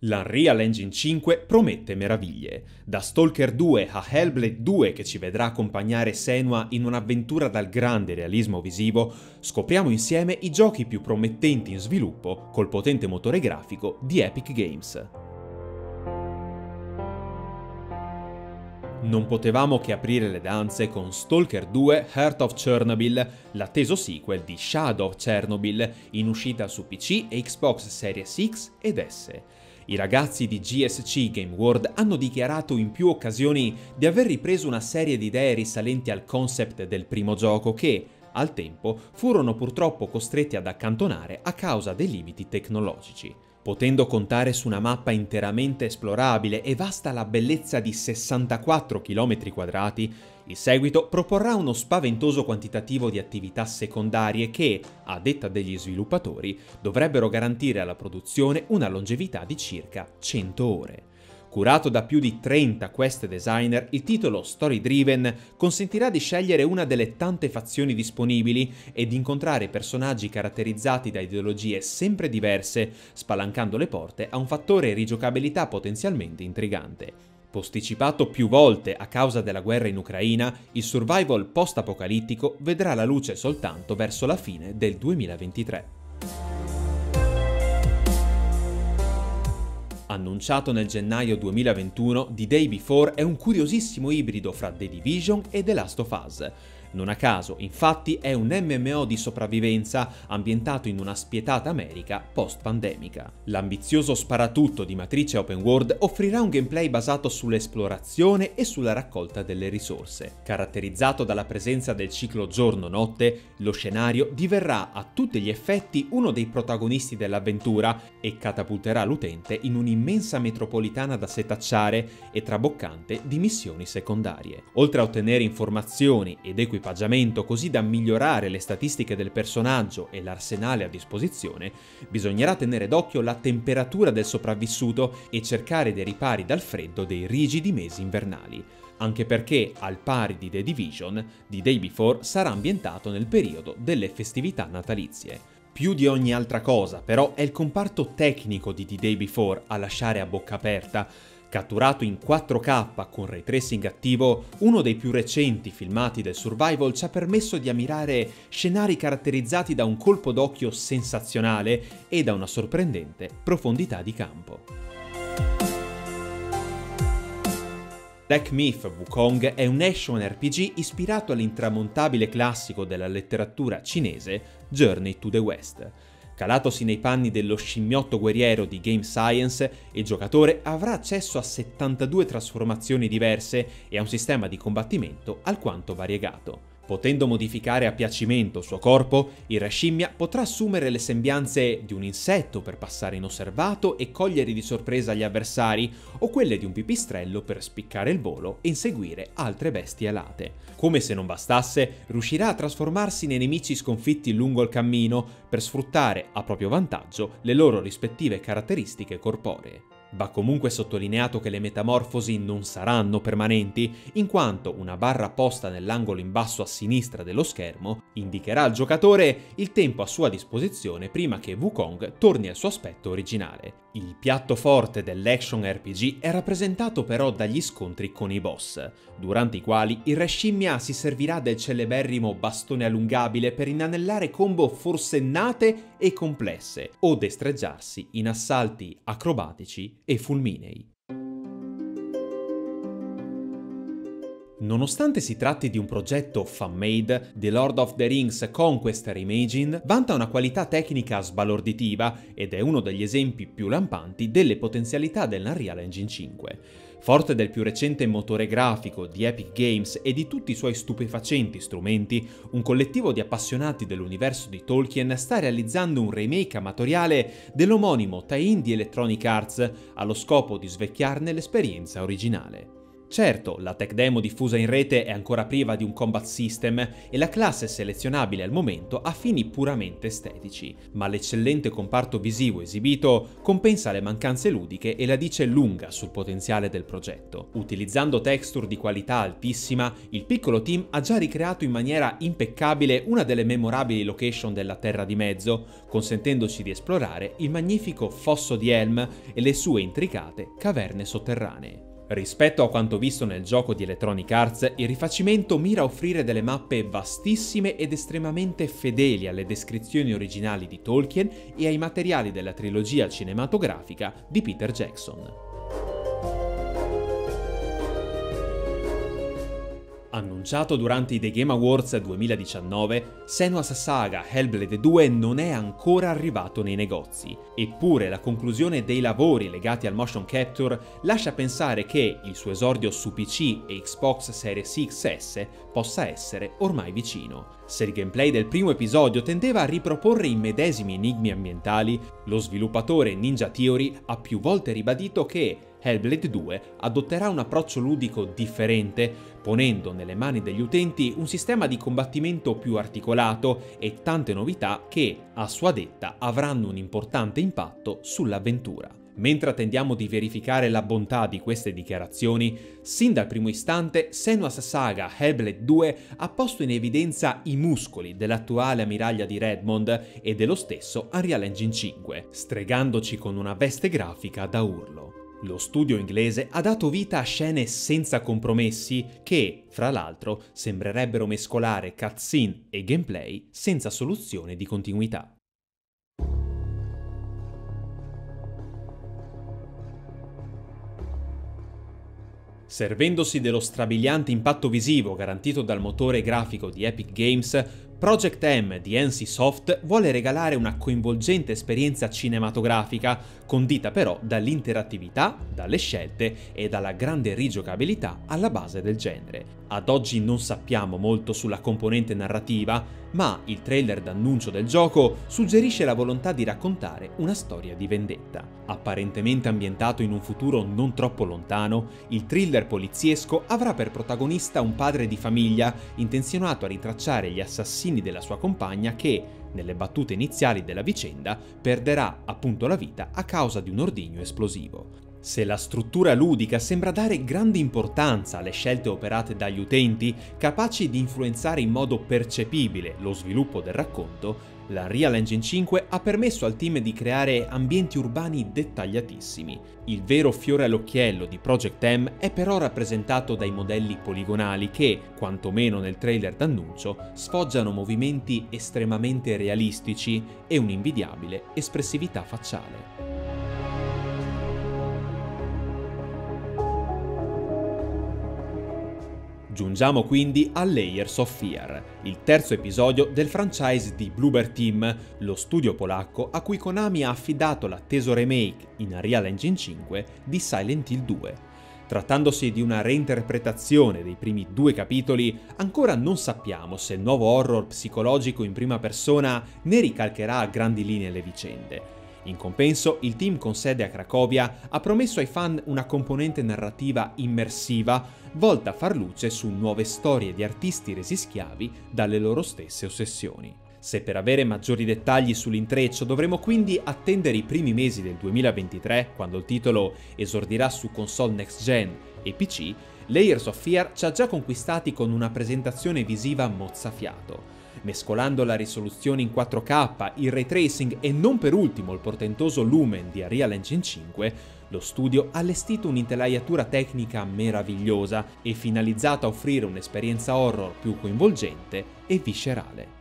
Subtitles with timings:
[0.00, 2.64] L'Unreal Engine 5 promette meraviglie.
[2.84, 8.12] Da Stalker 2 a Hellblade 2 che ci vedrà accompagnare Senua in un'avventura dal grande
[8.12, 14.20] realismo visivo, scopriamo insieme i giochi più promettenti in sviluppo col potente motore grafico di
[14.20, 15.08] Epic Games.
[19.00, 24.56] Non potevamo che aprire le danze con Stalker 2 Heart of Chernobyl, l'atteso sequel di
[24.58, 29.30] Shadow of Chernobyl, in uscita su PC e Xbox Series X ed S.
[29.88, 34.80] I ragazzi di GSC Game World hanno dichiarato in più occasioni di aver ripreso una
[34.80, 40.56] serie di idee risalenti al concept del primo gioco che, al tempo, furono purtroppo costretti
[40.56, 43.32] ad accantonare a causa dei limiti tecnologici.
[43.66, 50.14] Potendo contare su una mappa interamente esplorabile e vasta la bellezza di 64 km quadrati,
[50.44, 57.28] il seguito proporrà uno spaventoso quantitativo di attività secondarie che, a detta degli sviluppatori, dovrebbero
[57.28, 61.02] garantire alla produzione una longevità di circa 100 ore.
[61.56, 66.84] Curato da più di 30 quest designer, il titolo Story Driven consentirà di scegliere una
[66.84, 73.86] delle tante fazioni disponibili e di incontrare personaggi caratterizzati da ideologie sempre diverse, spalancando le
[73.86, 77.10] porte a un fattore rigiocabilità potenzialmente intrigante.
[77.50, 83.34] Posticipato più volte a causa della guerra in Ucraina, il survival post-apocalittico vedrà la luce
[83.34, 85.95] soltanto verso la fine del 2023.
[90.16, 95.62] Annunciato nel gennaio 2021, The Day Before è un curiosissimo ibrido fra The Division e
[95.62, 96.50] The Last of Us,
[96.96, 103.30] non a caso, infatti, è un MMO di sopravvivenza ambientato in una spietata America post-pandemica.
[103.44, 109.68] L'ambizioso sparatutto di matrice open world offrirà un gameplay basato sull'esplorazione e sulla raccolta delle
[109.68, 110.36] risorse.
[110.42, 116.46] Caratterizzato dalla presenza del ciclo giorno-notte, lo scenario diverrà a tutti gli effetti uno dei
[116.46, 124.62] protagonisti dell'avventura e catapulterà l'utente in un'immensa metropolitana da setacciare e traboccante di missioni secondarie.
[124.74, 130.22] Oltre a ottenere informazioni ed equipaggiamenti equipaggiamento così da migliorare le statistiche del personaggio e
[130.22, 131.72] l'arsenale a disposizione,
[132.08, 137.72] bisognerà tenere d'occhio la temperatura del sopravvissuto e cercare dei ripari dal freddo dei rigidi
[137.72, 138.64] mesi invernali
[138.98, 144.08] anche perché, al pari di The Division, The Day Before sarà ambientato nel periodo delle
[144.08, 145.38] festività natalizie.
[145.70, 149.76] Più di ogni altra cosa, però, è il comparto tecnico di The Day Before a
[149.76, 151.06] lasciare a bocca aperta,
[151.56, 157.06] Catturato in 4K con ray tracing attivo, uno dei più recenti filmati del survival ci
[157.06, 163.30] ha permesso di ammirare scenari caratterizzati da un colpo d'occhio sensazionale e da una sorprendente
[163.42, 164.64] profondità di campo.
[168.26, 175.30] Black Myth Wukong è un action RPG ispirato all'intramontabile classico della letteratura cinese Journey to
[175.30, 175.90] the West.
[176.36, 182.26] Calatosi nei panni dello scimmiotto guerriero di Game Science, il giocatore avrà accesso a 72
[182.26, 186.75] trasformazioni diverse e a un sistema di combattimento alquanto variegato.
[186.86, 191.92] Potendo modificare a piacimento il suo corpo, il re scimmia potrà assumere le sembianze di
[191.92, 196.70] un insetto per passare inosservato e cogliere di sorpresa gli avversari, o quelle di un
[196.70, 200.52] pipistrello per spiccare il volo e inseguire altre bestie alate.
[200.76, 206.26] Come se non bastasse, riuscirà a trasformarsi nei nemici sconfitti lungo il cammino per sfruttare
[206.32, 209.95] a proprio vantaggio le loro rispettive caratteristiche corporee.
[210.10, 216.20] Va comunque sottolineato che le metamorfosi non saranno permanenti, in quanto una barra posta nell'angolo
[216.20, 221.38] in basso a sinistra dello schermo indicherà al giocatore il tempo a sua disposizione prima
[221.38, 223.84] che Wukong torni al suo aspetto originale.
[223.96, 229.62] Il piatto forte dell'action RPG è rappresentato però dagli scontri con i boss, durante i
[229.62, 236.12] quali il re scimmia si servirà del celeberrimo bastone allungabile per inanellare combo forsennate e
[236.12, 240.94] complesse, o destreggiarsi in assalti acrobatici e fulminei.
[244.58, 250.14] Nonostante si tratti di un progetto fan-made, The Lord of the Rings Conquest Reimagine vanta
[250.14, 256.08] una qualità tecnica sbalorditiva ed è uno degli esempi più lampanti delle potenzialità dell'Unreal Engine
[256.08, 256.58] 5.
[257.06, 261.60] Forte del più recente motore grafico di Epic Games e di tutti i suoi stupefacenti
[261.60, 268.60] strumenti, un collettivo di appassionati dell'universo di Tolkien sta realizzando un remake amatoriale dell'omonimo tie-in
[268.60, 272.85] di Electronic Arts allo scopo di svecchiarne l'esperienza originale.
[273.08, 277.16] Certo, la tech demo diffusa in rete è ancora priva di un combat system e
[277.16, 283.92] la classe selezionabile al momento a fini puramente estetici, ma l'eccellente comparto visivo esibito compensa
[283.92, 287.50] le mancanze ludiche e la dice lunga sul potenziale del progetto.
[287.52, 293.22] Utilizzando texture di qualità altissima, il piccolo team ha già ricreato in maniera impeccabile una
[293.22, 299.08] delle memorabili location della Terra di Mezzo, consentendoci di esplorare il magnifico fosso di Helm
[299.32, 301.85] e le sue intricate caverne sotterranee.
[302.08, 306.40] Rispetto a quanto visto nel gioco di Electronic Arts, il rifacimento mira a offrire delle
[306.40, 313.08] mappe vastissime ed estremamente fedeli alle descrizioni originali di Tolkien e ai materiali della trilogia
[313.08, 315.45] cinematografica di Peter Jackson.
[320.16, 326.62] Annunciato durante i The Game Awards 2019, Senua's Saga Hellblade 2 non è ancora arrivato
[326.62, 332.34] nei negozi, eppure la conclusione dei lavori legati al motion capture lascia pensare che il
[332.34, 337.48] suo esordio su PC e Xbox Series XS possa essere ormai vicino.
[337.66, 343.14] Se il gameplay del primo episodio tendeva a riproporre i medesimi enigmi ambientali, lo sviluppatore
[343.14, 349.92] Ninja Theory ha più volte ribadito che Hellblade 2 adotterà un approccio ludico differente, ponendo
[349.92, 355.46] nelle mani degli utenti un sistema di combattimento più articolato e tante novità che, a
[355.46, 359.04] sua detta, avranno un importante impatto sull'avventura.
[359.18, 365.10] Mentre attendiamo di verificare la bontà di queste dichiarazioni, sin dal primo istante Senua's Saga
[365.16, 371.08] Hellblade 2 ha posto in evidenza i muscoli dell'attuale ammiraglia di Redmond e dello stesso
[371.12, 375.15] Unreal Engine 5, stregandoci con una veste grafica da urlo.
[375.46, 381.94] Lo studio inglese ha dato vita a scene senza compromessi che, fra l'altro, sembrerebbero mescolare
[381.94, 385.30] cutscene e gameplay senza soluzione di continuità.
[392.66, 398.98] Servendosi dello strabiliante impatto visivo garantito dal motore grafico di Epic Games, Project M di
[398.98, 407.32] NC vuole regalare una coinvolgente esperienza cinematografica, condita però dall'interattività, dalle scelte e dalla grande
[407.32, 409.64] rigiocabilità alla base del genere.
[409.68, 415.84] Ad oggi non sappiamo molto sulla componente narrativa, ma il trailer d'annuncio del gioco suggerisce
[415.84, 418.46] la volontà di raccontare una storia di vendetta.
[418.66, 424.74] Apparentemente ambientato in un futuro non troppo lontano, il thriller poliziesco avrà per protagonista un
[424.74, 430.64] padre di famiglia intenzionato a ritracciare gli assassini della sua compagna che, nelle battute iniziali
[430.64, 435.05] della vicenda, perderà appunto la vita a causa di un ordigno esplosivo.
[435.26, 441.00] Se la struttura ludica sembra dare grande importanza alle scelte operate dagli utenti, capaci di
[441.00, 446.54] influenzare in modo percepibile lo sviluppo del racconto, la Real Engine 5 ha permesso al
[446.54, 449.58] team di creare ambienti urbani dettagliatissimi.
[449.86, 455.80] Il vero fiore all'occhiello di Project M è però rappresentato dai modelli poligonali che, quantomeno
[455.80, 463.15] nel trailer d'annuncio, sfoggiano movimenti estremamente realistici e un'invidiabile espressività facciale.
[469.56, 475.34] Giungiamo quindi a Layers of Fear, il terzo episodio del franchise di Bluebird Team, lo
[475.34, 480.90] studio polacco a cui Konami ha affidato l'atteso remake in Unreal Engine 5 di Silent
[480.90, 481.34] Hill 2.
[481.86, 487.66] Trattandosi di una reinterpretazione dei primi due capitoli, ancora non sappiamo se il nuovo horror
[487.66, 491.95] psicologico in prima persona ne ricalcherà a grandi linee le vicende.
[492.26, 497.12] In compenso, il team con sede a Cracovia ha promesso ai fan una componente narrativa
[497.16, 502.86] immersiva volta a far luce su nuove storie di artisti resi schiavi dalle loro stesse
[502.86, 503.54] ossessioni.
[503.78, 509.38] Se per avere maggiori dettagli sull'intreccio dovremo quindi attendere i primi mesi del 2023, quando
[509.38, 512.74] il titolo esordirà su console next gen e PC,
[513.06, 517.55] Layers of Fear ci ha già conquistati con una presentazione visiva mozzafiato
[517.86, 523.10] mescolando la risoluzione in 4K, il ray tracing e non per ultimo il portentoso lumen
[523.12, 524.34] di Unreal Engine 5,
[524.70, 531.84] lo studio ha allestito un'intelaiatura tecnica meravigliosa e finalizzata a offrire un'esperienza horror più coinvolgente
[532.08, 532.95] e viscerale.